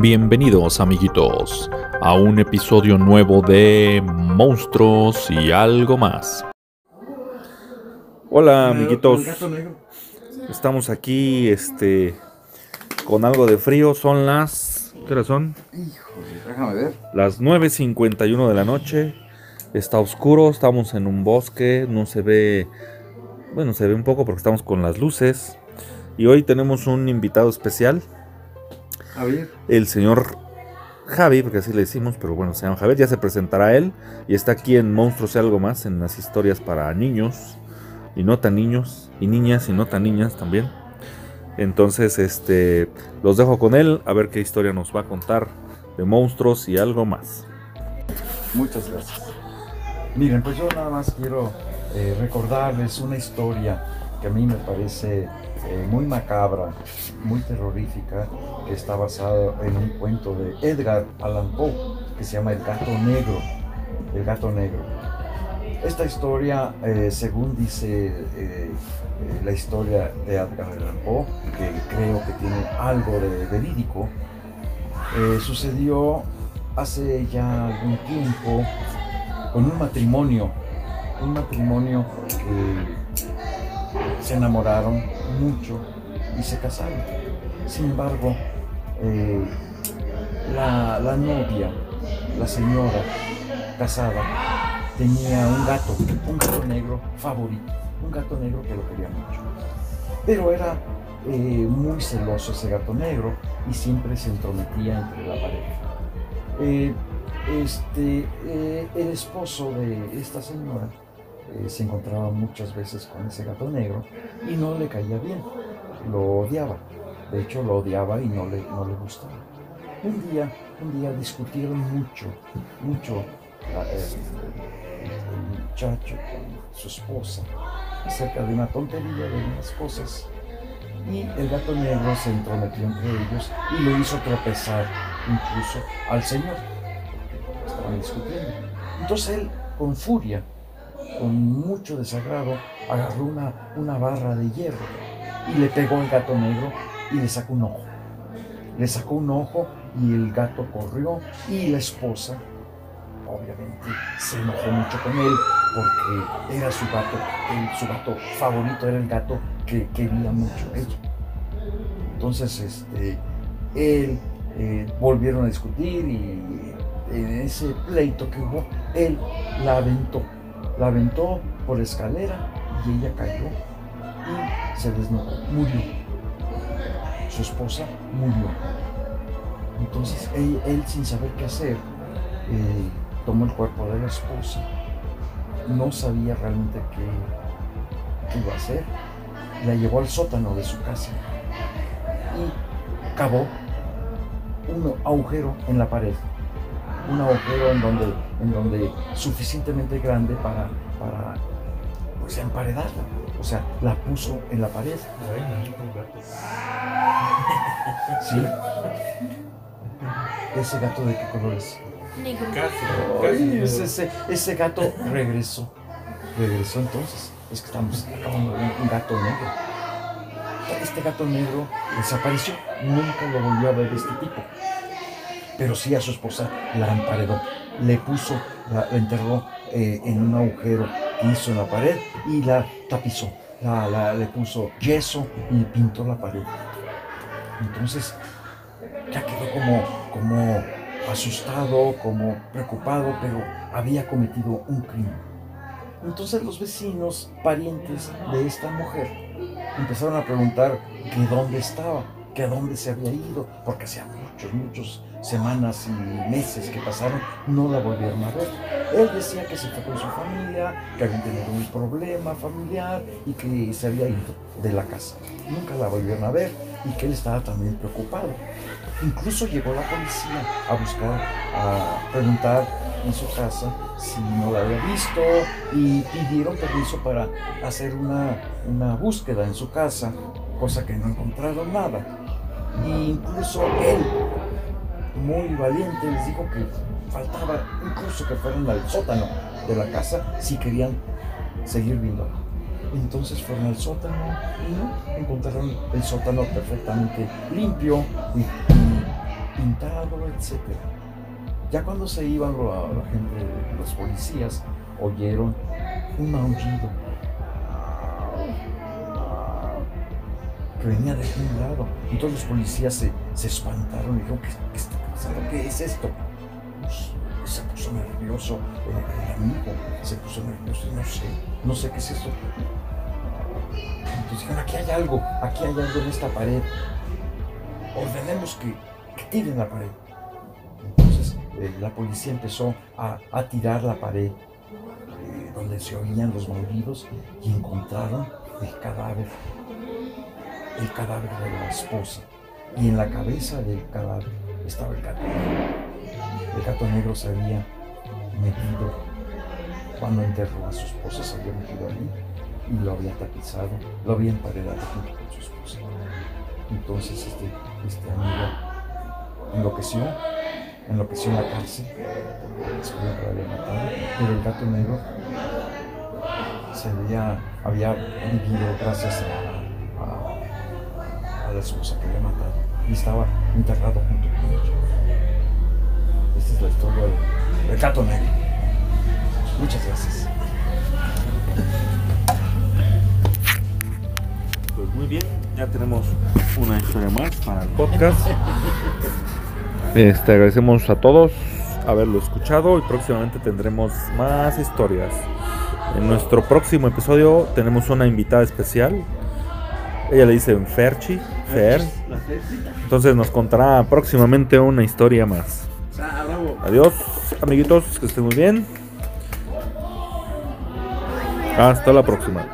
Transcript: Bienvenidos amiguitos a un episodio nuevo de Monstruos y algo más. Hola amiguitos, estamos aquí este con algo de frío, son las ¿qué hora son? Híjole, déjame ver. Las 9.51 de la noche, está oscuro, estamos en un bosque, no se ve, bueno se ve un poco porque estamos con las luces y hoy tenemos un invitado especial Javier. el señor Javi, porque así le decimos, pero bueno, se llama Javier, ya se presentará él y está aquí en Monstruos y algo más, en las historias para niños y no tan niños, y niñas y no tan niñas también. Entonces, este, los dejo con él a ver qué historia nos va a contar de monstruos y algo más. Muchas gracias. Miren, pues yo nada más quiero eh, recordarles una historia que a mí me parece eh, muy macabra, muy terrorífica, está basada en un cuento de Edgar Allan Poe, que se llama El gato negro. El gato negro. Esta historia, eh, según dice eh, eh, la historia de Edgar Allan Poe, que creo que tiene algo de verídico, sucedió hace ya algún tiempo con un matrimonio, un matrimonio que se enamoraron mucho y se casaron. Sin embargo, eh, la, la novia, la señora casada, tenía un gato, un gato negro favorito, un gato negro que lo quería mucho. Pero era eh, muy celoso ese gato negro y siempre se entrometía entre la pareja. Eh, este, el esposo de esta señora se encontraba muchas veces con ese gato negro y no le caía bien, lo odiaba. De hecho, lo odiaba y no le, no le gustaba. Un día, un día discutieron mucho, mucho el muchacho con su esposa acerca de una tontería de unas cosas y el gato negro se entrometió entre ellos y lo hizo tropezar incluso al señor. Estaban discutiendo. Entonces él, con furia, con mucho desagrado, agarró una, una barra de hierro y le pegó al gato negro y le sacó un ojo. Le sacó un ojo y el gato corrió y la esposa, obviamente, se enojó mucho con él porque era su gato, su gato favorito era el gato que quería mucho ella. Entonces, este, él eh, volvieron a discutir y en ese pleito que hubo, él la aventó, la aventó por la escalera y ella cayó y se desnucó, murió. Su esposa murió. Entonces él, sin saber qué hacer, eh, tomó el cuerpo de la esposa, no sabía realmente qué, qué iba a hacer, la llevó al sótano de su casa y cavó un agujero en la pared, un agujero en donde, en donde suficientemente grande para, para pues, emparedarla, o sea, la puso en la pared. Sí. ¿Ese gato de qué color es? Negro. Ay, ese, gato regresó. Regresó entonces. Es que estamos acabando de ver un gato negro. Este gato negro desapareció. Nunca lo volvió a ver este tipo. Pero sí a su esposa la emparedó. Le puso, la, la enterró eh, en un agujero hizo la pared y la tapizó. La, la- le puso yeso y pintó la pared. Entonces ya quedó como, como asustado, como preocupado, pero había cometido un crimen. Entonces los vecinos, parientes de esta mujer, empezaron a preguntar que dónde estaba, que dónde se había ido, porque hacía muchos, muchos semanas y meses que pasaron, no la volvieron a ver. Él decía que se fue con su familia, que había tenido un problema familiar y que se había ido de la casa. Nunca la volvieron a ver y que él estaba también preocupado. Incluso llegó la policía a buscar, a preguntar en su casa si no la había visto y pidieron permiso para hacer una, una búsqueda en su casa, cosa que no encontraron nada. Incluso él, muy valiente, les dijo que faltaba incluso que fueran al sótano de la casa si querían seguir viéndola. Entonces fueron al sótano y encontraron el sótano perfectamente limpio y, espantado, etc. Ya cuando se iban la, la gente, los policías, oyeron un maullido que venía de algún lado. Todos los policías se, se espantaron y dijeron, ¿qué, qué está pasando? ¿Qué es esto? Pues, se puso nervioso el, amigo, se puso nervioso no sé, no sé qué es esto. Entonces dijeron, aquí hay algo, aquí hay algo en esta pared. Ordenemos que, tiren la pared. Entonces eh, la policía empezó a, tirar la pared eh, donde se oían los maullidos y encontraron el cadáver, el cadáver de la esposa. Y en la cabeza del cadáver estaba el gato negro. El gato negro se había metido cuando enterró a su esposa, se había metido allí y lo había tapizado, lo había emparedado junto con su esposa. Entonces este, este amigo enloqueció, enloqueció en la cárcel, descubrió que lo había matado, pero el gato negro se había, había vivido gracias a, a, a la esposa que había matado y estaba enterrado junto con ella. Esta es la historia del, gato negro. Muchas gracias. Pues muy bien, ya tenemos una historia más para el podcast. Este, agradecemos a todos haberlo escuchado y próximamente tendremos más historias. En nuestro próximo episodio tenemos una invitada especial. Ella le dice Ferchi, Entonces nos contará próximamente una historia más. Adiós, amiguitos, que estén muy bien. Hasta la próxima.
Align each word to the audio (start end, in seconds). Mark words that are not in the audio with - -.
Bienvenidos 0.00 0.78
amiguitos 0.78 1.68
a 2.00 2.14
un 2.14 2.38
episodio 2.38 2.98
nuevo 2.98 3.42
de 3.42 4.00
Monstruos 4.04 5.28
y 5.28 5.50
algo 5.50 5.98
más. 5.98 6.46
Hola 8.30 8.68
amiguitos, 8.68 9.26
estamos 10.48 10.88
aquí 10.88 11.48
este 11.48 12.14
con 13.06 13.24
algo 13.24 13.46
de 13.46 13.58
frío, 13.58 13.92
son 13.92 14.24
las 14.24 14.94
¿qué 15.08 15.14
hora 15.14 15.24
son? 15.24 15.56
Híjole, 15.72 16.42
déjame 16.46 16.74
ver. 16.74 16.94
Las 17.12 17.40
9.51 17.40 18.48
de 18.48 18.54
la 18.54 18.64
noche, 18.64 19.16
está 19.74 19.98
oscuro, 19.98 20.48
estamos 20.48 20.94
en 20.94 21.08
un 21.08 21.24
bosque, 21.24 21.88
no 21.90 22.06
se 22.06 22.22
ve, 22.22 22.68
bueno 23.52 23.74
se 23.74 23.88
ve 23.88 23.94
un 23.94 24.04
poco 24.04 24.24
porque 24.24 24.38
estamos 24.38 24.62
con 24.62 24.80
las 24.80 24.98
luces 24.98 25.58
y 26.16 26.26
hoy 26.26 26.44
tenemos 26.44 26.86
un 26.86 27.08
invitado 27.08 27.48
especial 27.48 28.00
Javier. 29.18 29.50
el 29.68 29.86
señor 29.86 30.38
Javi, 31.06 31.42
porque 31.42 31.58
así 31.58 31.72
le 31.72 31.80
decimos, 31.80 32.16
pero 32.20 32.34
bueno, 32.34 32.54
se 32.54 32.66
llama 32.66 32.76
Javier, 32.76 32.98
ya 32.98 33.06
se 33.06 33.16
presentará 33.16 33.76
él 33.76 33.92
y 34.26 34.34
está 34.34 34.52
aquí 34.52 34.76
en 34.76 34.92
Monstruos 34.92 35.34
y 35.34 35.38
algo 35.38 35.58
más, 35.58 35.86
en 35.86 36.00
las 36.00 36.18
historias 36.18 36.60
para 36.60 36.92
niños 36.92 37.56
y 38.14 38.24
no 38.24 38.38
tan 38.38 38.56
niños, 38.56 39.10
y 39.20 39.26
niñas 39.26 39.68
y 39.68 39.72
no 39.72 39.86
tan 39.86 40.02
niñas 40.02 40.36
también. 40.36 40.68
Entonces, 41.56 42.18
este, 42.18 42.88
los 43.22 43.36
dejo 43.36 43.58
con 43.58 43.74
él 43.74 44.02
a 44.04 44.12
ver 44.12 44.28
qué 44.28 44.40
historia 44.40 44.72
nos 44.72 44.94
va 44.94 45.00
a 45.00 45.04
contar 45.04 45.48
de 45.96 46.04
monstruos 46.04 46.68
y 46.68 46.78
algo 46.78 47.04
más. 47.04 47.46
Muchas 48.54 48.90
gracias. 48.90 49.22
Miren, 50.14 50.42
pues 50.42 50.56
yo 50.56 50.68
nada 50.74 50.90
más 50.90 51.14
quiero 51.14 51.52
eh, 51.94 52.16
recordarles 52.20 53.00
una 53.00 53.16
historia 53.16 53.84
que 54.20 54.28
a 54.28 54.30
mí 54.30 54.46
me 54.46 54.54
parece 54.54 55.28
eh, 55.66 55.86
muy 55.90 56.06
macabra, 56.06 56.72
muy 57.24 57.40
terrorífica, 57.40 58.26
está 58.72 58.96
basada 58.96 59.54
en 59.62 59.76
un 59.76 59.88
cuento 59.98 60.34
de 60.34 60.54
Edgar 60.62 61.06
Allan 61.20 61.52
Poe, 61.52 61.72
que 62.16 62.24
se 62.24 62.36
llama 62.36 62.52
El 62.52 62.62
gato 62.64 62.90
negro. 62.90 63.38
El 64.14 64.24
gato 64.24 64.50
negro. 64.50 64.80
Esta 65.84 66.04
historia, 66.04 66.74
eh, 66.82 67.08
según 67.10 67.56
dice 67.56 68.06
eh, 68.08 68.14
eh, 68.36 68.70
la 69.44 69.52
historia 69.52 70.10
de 70.26 70.34
Edgar 70.34 70.72
Allan 70.72 70.96
Poe, 71.04 71.24
que 71.56 71.94
creo 71.94 72.20
que 72.24 72.32
tiene 72.32 72.66
algo 72.78 73.12
de 73.12 73.46
verídico, 73.46 74.08
sucedió 75.40 76.22
hace 76.76 77.26
ya 77.32 77.68
algún 77.68 77.96
tiempo 78.06 78.62
con 79.52 79.64
un 79.64 79.78
matrimonio, 79.78 80.50
un 81.22 81.32
matrimonio 81.32 82.04
que 82.28 84.22
se 84.22 84.34
enamoraron 84.34 85.02
mucho 85.40 85.80
y 86.38 86.42
se 86.42 86.58
casaron. 86.58 87.00
Sin 87.66 87.86
embargo, 87.86 88.34
eh, 89.00 89.44
la, 90.54 90.98
la 90.98 91.16
novia, 91.16 91.70
la 92.38 92.46
señora 92.46 93.02
casada, 93.78 94.22
tenía 94.96 95.46
un 95.46 95.66
gato, 95.66 95.96
un 96.26 96.38
gato 96.38 96.64
negro 96.64 97.00
favorito, 97.16 97.72
un 98.02 98.10
gato 98.10 98.36
negro 98.38 98.62
que 98.62 98.74
lo 98.74 98.88
quería 98.88 99.08
mucho. 99.08 99.40
Pero 100.26 100.52
era 100.52 100.76
eh, 101.26 101.66
muy 101.68 102.00
celoso 102.00 102.52
ese 102.52 102.70
gato 102.70 102.92
negro 102.92 103.34
y 103.70 103.74
siempre 103.74 104.16
se 104.16 104.30
entrometía 104.30 105.00
entre 105.00 105.26
la 105.28 105.40
pareja. 105.40 105.74
Eh, 106.60 106.92
este, 107.62 108.26
el 108.94 109.08
esposo 109.08 109.70
de 109.72 110.20
esta 110.20 110.42
señora 110.42 110.88
se 111.66 111.84
encontraba 111.84 112.30
muchas 112.30 112.74
veces 112.74 113.06
con 113.06 113.26
ese 113.26 113.44
gato 113.44 113.70
negro 113.70 114.04
y 114.46 114.54
no 114.54 114.78
le 114.78 114.86
caía 114.88 115.18
bien, 115.18 115.40
lo 116.10 116.40
odiaba. 116.40 116.76
De 117.32 117.42
hecho, 117.42 117.62
lo 117.62 117.78
odiaba 117.78 118.20
y 118.20 118.26
no 118.26 118.46
le, 118.46 118.62
no 118.62 118.84
le 118.86 118.94
gustaba. 118.94 119.34
Un 120.02 120.30
día, 120.30 120.50
un 120.80 121.00
día 121.00 121.12
discutieron 121.12 121.78
mucho, 121.78 122.26
mucho 122.80 123.24
el 125.02 125.60
muchacho 125.60 126.14
con 126.16 126.74
su 126.74 126.88
esposa 126.88 127.42
acerca 128.06 128.42
de 128.42 128.54
una 128.54 128.66
tontería 128.68 129.28
de 129.28 129.44
unas 129.44 129.70
cosas 129.72 130.28
y 131.10 131.22
el 131.22 131.48
gato 131.48 131.74
negro 131.74 132.14
se 132.16 132.30
entrometió 132.30 132.84
entre 132.84 133.10
ellos 133.10 133.50
y 133.78 133.82
lo 133.82 133.98
hizo 133.98 134.18
tropezar 134.18 134.86
incluso 135.26 135.78
al 136.10 136.22
señor. 136.22 136.56
Estaban 137.66 137.98
discutiendo. 137.98 138.52
Entonces 139.00 139.38
él, 139.38 139.50
con 139.78 139.94
furia, 139.96 140.42
con 141.18 141.34
mucho 141.34 141.96
desagrado, 141.96 142.56
agarró 142.90 143.24
una, 143.24 143.52
una 143.76 143.98
barra 143.98 144.34
de 144.34 144.50
hierro 144.50 144.86
y 145.54 145.58
le 145.58 145.68
pegó 145.68 145.96
al 145.96 146.08
gato 146.08 146.36
negro 146.36 146.72
y 147.10 147.16
le 147.16 147.28
sacó 147.28 147.54
un 147.54 147.62
ojo. 147.62 147.84
Le 148.78 148.86
sacó 148.86 149.16
un 149.16 149.30
ojo 149.30 149.66
y 150.00 150.14
el 150.14 150.32
gato 150.32 150.66
corrió 150.72 151.20
y 151.48 151.68
la 151.68 151.78
esposa, 151.78 152.38
obviamente, 153.26 153.88
se 154.18 154.40
enojó 154.40 154.70
mucho 154.70 154.98
con 155.02 155.18
él 155.18 155.34
porque 155.74 156.56
era 156.56 156.70
su 156.70 156.84
gato, 156.86 157.16
su 157.78 157.86
gato 157.86 158.16
favorito 158.38 158.86
era 158.88 158.98
el 158.98 159.08
gato 159.08 159.38
que 159.66 159.88
quería 159.88 160.30
mucho 160.30 160.66
ella. 160.74 160.96
Entonces, 162.14 162.60
este, 162.60 163.18
él 163.74 164.18
eh, 164.56 164.86
volvieron 165.00 165.44
a 165.44 165.46
discutir 165.46 166.04
y 166.08 166.74
en 167.10 167.40
ese 167.42 167.74
pleito 167.86 168.30
que 168.30 168.40
hubo, 168.40 168.66
él 168.94 169.18
la 169.64 169.78
aventó, 169.78 170.22
la 170.78 170.88
aventó 170.88 171.40
por 171.66 171.78
la 171.78 171.82
escalera 171.82 172.52
y 172.86 172.98
ella 172.98 173.12
cayó 173.16 173.46
y 173.46 174.80
se 174.80 174.92
desnucó, 174.92 175.32
murió. 175.52 175.97
Su 177.28 177.42
esposa 177.42 177.84
murió. 178.12 178.48
Entonces 179.80 180.30
él, 180.34 180.82
sin 180.86 181.04
saber 181.04 181.30
qué 181.32 181.44
hacer, 181.44 181.76
eh, 182.50 182.88
tomó 183.24 183.44
el 183.44 183.52
cuerpo 183.52 183.86
de 183.86 183.98
la 184.00 184.06
esposa, 184.06 184.60
no 185.68 185.92
sabía 185.92 186.34
realmente 186.34 186.80
qué, 186.90 188.32
qué 188.32 188.38
iba 188.38 188.52
a 188.52 188.56
hacer, 188.56 188.84
la 189.66 189.74
llevó 189.74 190.00
al 190.00 190.08
sótano 190.08 190.54
de 190.54 190.64
su 190.64 190.80
casa 190.82 191.10
y 192.36 193.16
cavó 193.16 193.46
un 194.68 194.94
agujero 195.04 195.54
en 195.66 195.78
la 195.78 195.88
pared, 195.88 196.14
un 197.10 197.20
agujero 197.20 197.70
en 197.70 197.80
donde, 197.80 198.04
en 198.42 198.52
donde 198.52 198.90
suficientemente 199.14 199.98
grande 199.98 200.34
para, 200.36 200.68
para 200.98 201.34
pues, 202.28 202.38
emparedarla, 202.40 203.04
o 203.40 203.42
sea, 203.42 203.62
la 203.80 203.94
puso 203.94 204.38
en 204.50 204.60
la 204.60 204.68
pared. 204.68 204.98
Sí. 208.28 208.46
¿Ese 210.54 210.78
gato 210.78 211.06
de 211.06 211.16
qué 211.16 211.26
color 211.32 211.54
es? 211.54 211.78
Negro. 212.22 212.46
Ay, 213.22 213.62
ese, 213.62 214.54
gato 214.56 214.92
regresó. 215.10 215.72
Regresó 216.38 216.80
entonces. 216.80 217.32
Es 217.50 217.62
que 217.62 217.68
estamos 217.68 218.06
acabando 218.14 218.52
de 218.52 218.58
ver 218.58 218.72
un 218.82 218.88
gato 218.88 219.14
negro. 219.14 219.48
Este 220.82 221.00
gato 221.00 221.24
negro 221.24 221.66
desapareció. 221.96 222.54
Nunca 222.84 223.26
lo 223.32 223.40
volvió 223.40 223.68
a 223.70 223.72
ver 223.72 223.90
este 223.94 224.12
tipo. 224.20 224.42
Pero 225.56 225.74
sí 225.74 225.94
a 225.94 226.00
su 226.02 226.10
esposa 226.10 226.50
la 226.76 226.92
emparedó. 226.92 227.40
Le 227.80 227.96
puso, 227.96 228.34
la, 228.70 228.86
la 228.90 228.98
enterró 228.98 229.46
eh, 229.72 230.02
en 230.04 230.22
un 230.22 230.34
agujero 230.34 231.07
hizo 231.22 231.54
la 231.54 231.64
pared 231.66 231.96
y 232.26 232.42
la 232.42 232.66
tapizó. 232.88 233.30
La, 233.62 233.88
la- 233.88 234.14
le 234.14 234.26
puso 234.26 234.70
yeso 234.80 235.26
y 235.50 235.64
pintó 235.64 236.04
la 236.04 236.16
pared. 236.16 236.42
Entonces 237.60 238.14
ya 239.12 239.24
quedó 239.24 239.50
como, 239.52 239.82
como 240.12 240.62
asustado, 241.10 241.96
como 242.02 242.36
preocupado, 242.52 243.16
pero 243.20 243.42
había 243.72 244.06
cometido 244.08 244.62
un 244.68 244.82
crimen. 244.82 245.28
Entonces 246.04 246.42
los 246.44 246.60
vecinos, 246.60 247.32
parientes 247.42 248.12
de 248.30 248.46
esta 248.46 248.70
mujer, 248.70 249.08
empezaron 249.76 250.16
a 250.16 250.24
preguntar 250.24 250.78
que 251.12 251.20
dónde 251.34 251.58
estaba, 251.58 252.04
que 252.34 252.46
dónde 252.46 252.76
se 252.76 252.90
había 252.90 253.10
ido, 253.10 253.48
porque 253.64 253.84
hacía 253.84 254.04
muchos, 254.06 254.52
muchos 254.54 255.04
semanas 255.20 255.86
y 255.88 256.30
meses 256.30 256.70
que 256.70 256.80
pasaron, 256.80 257.20
no 257.46 257.70
la 257.70 257.80
volvieron 257.80 258.22
a 258.24 258.30
ver. 258.30 258.48
Él 258.94 259.10
decía 259.14 259.44
que 259.46 259.56
se 259.56 259.68
fue 259.68 259.82
con 259.82 259.98
su 259.98 260.06
familia, 260.06 260.74
que 260.96 261.04
había 261.04 261.22
tenido 261.22 261.52
un 261.52 261.66
problema 261.66 262.34
familiar 262.34 263.02
y 263.26 263.32
que 263.32 263.72
se 263.72 263.88
había 263.88 264.08
ido 264.08 264.34
de 264.62 264.72
la 264.72 264.84
casa. 264.84 265.16
Nunca 265.48 265.74
la 265.74 265.88
volvieron 265.88 266.24
a 266.24 266.30
ver 266.30 266.50
y 266.84 266.90
que 266.96 267.06
él 267.06 267.12
estaba 267.12 267.40
también 267.40 267.74
preocupado. 267.76 268.28
Incluso 269.02 269.46
llegó 269.46 269.72
la 269.74 269.82
policía 269.82 270.42
a 270.68 270.74
buscar, 270.74 271.20
a 271.54 272.10
preguntar 272.12 272.66
en 273.04 273.12
su 273.12 273.26
casa 273.34 273.72
si 273.96 274.20
no 274.20 274.50
la 274.52 274.60
había 274.60 274.84
visto 274.86 275.20
y 275.72 276.00
pidieron 276.02 276.56
permiso 276.56 276.96
para 276.98 277.28
hacer 277.64 277.94
una, 277.94 278.42
una 278.68 278.94
búsqueda 278.96 279.44
en 279.44 279.54
su 279.54 279.70
casa, 279.70 280.12
cosa 280.58 280.84
que 280.84 280.94
no 280.94 281.08
encontraron 281.08 281.72
nada. 281.72 282.00
Incluso 282.84 283.64
él, 283.80 284.04
muy 285.18 285.54
valiente, 285.56 286.10
les 286.10 286.26
dijo 286.26 286.46
que 286.52 286.66
faltaba 287.10 287.62
incluso 287.84 288.26
que 288.26 288.34
fueran 288.34 288.68
al 288.68 288.88
sótano 288.88 289.26
de 289.66 289.76
la 289.76 289.90
casa 289.90 290.34
si 290.40 290.56
querían 290.56 290.92
seguir 291.64 291.96
viéndola. 291.96 292.34
Entonces 292.94 293.42
fueron 293.42 293.66
al 293.66 293.76
sótano 293.76 294.16
y 294.66 295.20
encontraron 295.20 295.70
el 295.92 296.02
sótano 296.02 296.42
perfectamente 296.42 297.28
limpio 297.54 298.04
y, 298.34 298.44
espantado, 299.58 300.26
etc. 300.28 300.58
Ya 301.70 301.82
cuando 301.82 302.06
se 302.06 302.24
iban 302.24 302.52
la, 302.56 302.88
la 302.94 303.04
gente, 303.10 303.46
los 303.78 303.92
policías, 303.92 304.62
oyeron 305.00 305.54
un 306.18 306.32
maullido 306.32 306.88
que 310.80 310.86
venía 310.86 311.14
de 311.14 311.22
algún 311.22 311.60
lado. 311.60 311.86
Todos 312.18 312.32
los 312.32 312.44
policías 312.44 312.94
se, 312.94 313.12
se 313.34 313.48
espantaron 313.48 314.16
y 314.16 314.20
dijeron, 314.20 314.38
¿qué, 314.38 314.48
qué 314.72 314.78
está 314.78 314.97
pasando? 315.18 315.50
¿Qué 315.50 315.66
es 315.66 315.80
esto? 315.80 316.10
Pues, 316.80 317.10
se 317.44 317.62
puso 317.62 317.92
nervioso 317.92 318.58
el, 318.86 319.34
amigo, 319.34 319.72
se 320.02 320.16
puso 320.16 320.42
nervioso 320.44 320.86
no 320.94 321.04
sé, 321.04 321.22
no 321.64 321.74
sé 321.74 321.90
qué 321.90 321.98
es 321.98 322.10
esto. 322.10 322.28
Entonces 323.72 324.40
dijeron, 324.40 324.58
aquí 324.58 324.76
hay 324.76 324.90
algo, 324.90 325.22
aquí 325.42 325.64
hay 325.64 325.70
algo 325.70 326.00
en 326.00 326.08
esta 326.08 326.28
pared. 326.28 326.60
Ordenemos 327.96 328.56
que, 328.56 328.74
tiren 329.30 329.58
la 329.58 329.68
pared. 329.68 329.88
Entonces 330.84 331.36
eh, 331.58 331.74
la 331.80 331.90
policía 331.90 332.32
empezó 332.32 332.74
a, 332.96 333.18
tirar 333.48 333.82
la 333.82 333.98
pared 333.98 334.30
eh, 334.30 335.52
donde 335.54 335.80
se 335.80 335.96
oían 335.96 336.32
los 336.32 336.48
maullidos 336.48 337.08
y 337.42 337.50
encontraron 337.50 338.28
el 338.60 338.78
cadáver, 338.80 339.26
el 340.78 340.92
cadáver 340.92 341.30
de 341.30 341.50
la 341.50 341.68
esposa. 341.70 342.20
Y 342.76 342.88
en 342.88 342.96
la 342.96 343.08
cabeza 343.08 343.60
del 343.62 343.84
cadáver 343.90 344.47
estaba 344.68 344.94
el 344.94 345.02
gato 345.02 345.22
negro. 345.22 345.64
El 346.56 346.62
gato 346.62 346.86
negro 346.86 347.14
se 347.14 347.28
había 347.28 347.64
metido 348.40 348.92
cuando 349.98 350.22
enterró 350.22 350.66
a 350.66 350.72
su 350.72 350.86
esposa, 350.86 351.22
se 351.22 351.40
había 351.40 351.52
metido 351.54 351.88
allí 351.88 352.08
y 352.70 352.84
lo 352.84 352.92
había 352.92 353.12
tapizado, 353.14 353.70
lo 354.04 354.12
había 354.12 354.30
emparedado 354.30 354.78
junto 354.94 355.12
con 355.18 355.32
su 355.32 355.40
esposa. 355.40 355.78
Entonces 356.70 357.26
este, 357.26 357.50
este 357.86 358.10
amigo 358.10 358.46
enloqueció, 359.54 360.00
enloqueció 360.88 361.30
en 361.30 361.36
la 361.36 361.50
cárcel, 361.50 361.86
descubrió 362.78 363.16
que 363.16 363.22
lo 363.22 363.28
había 363.30 363.48
matado, 363.48 363.90
pero 364.18 364.32
el 364.32 364.42
gato 364.42 364.66
negro 364.66 365.00
se 366.74 366.88
había, 366.90 367.40
había 367.64 367.92
vivido 367.94 368.76
gracias 368.80 369.22
a, 369.22 370.04
a, 370.04 371.48
a 371.48 371.52
la 371.52 371.58
esposa 371.58 371.98
que 371.98 372.06
había 372.06 372.20
matado 372.20 372.67
y 372.88 372.92
estaba 372.92 373.26
enterrado 373.54 374.00
junto 374.08 374.28
con 374.28 374.50
ella. 374.50 374.72
Esta 376.36 376.54
es 376.54 376.62
la 376.62 376.68
historia 376.68 377.02
del, 377.68 377.78
gato 377.78 378.02
negro. 378.02 378.26
Muchas 379.60 379.86
gracias. 379.86 380.28
Pues 384.76 384.94
muy 384.94 385.06
bien, 385.06 385.22
ya 385.56 385.66
tenemos 385.66 386.06
una 386.60 386.78
historia 386.78 387.10
más 387.10 387.34
para 387.36 387.62
el 387.62 387.68
podcast. 387.70 388.26
Este, 389.94 390.32
agradecemos 390.32 390.88
a 390.88 390.96
todos 390.96 391.32
haberlo 391.88 392.18
escuchado 392.18 392.78
y 392.78 392.82
próximamente 392.82 393.38
tendremos 393.38 393.92
más 394.16 394.58
historias. 394.58 395.12
En 395.96 396.06
nuestro 396.06 396.44
próximo 396.44 396.86
episodio 396.88 397.48
tenemos 397.54 397.88
una 397.88 398.06
invitada 398.06 398.42
especial. 398.42 399.02
Ella 400.12 400.26
le 400.26 400.32
dice 400.32 400.54
Ferchi, 400.66 401.18
Entonces 402.82 403.14
nos 403.16 403.30
contará 403.30 403.84
próximamente 403.88 404.58
una 404.58 404.84
historia 404.84 405.26
más. 405.26 405.66
Adiós, 406.62 406.92
amiguitos, 407.40 407.98
que 407.98 408.06
estén 408.06 408.24
muy 408.24 408.34
bien. 408.34 408.66
Hasta 411.56 411.92
la 411.92 412.02
próxima. 412.04 412.46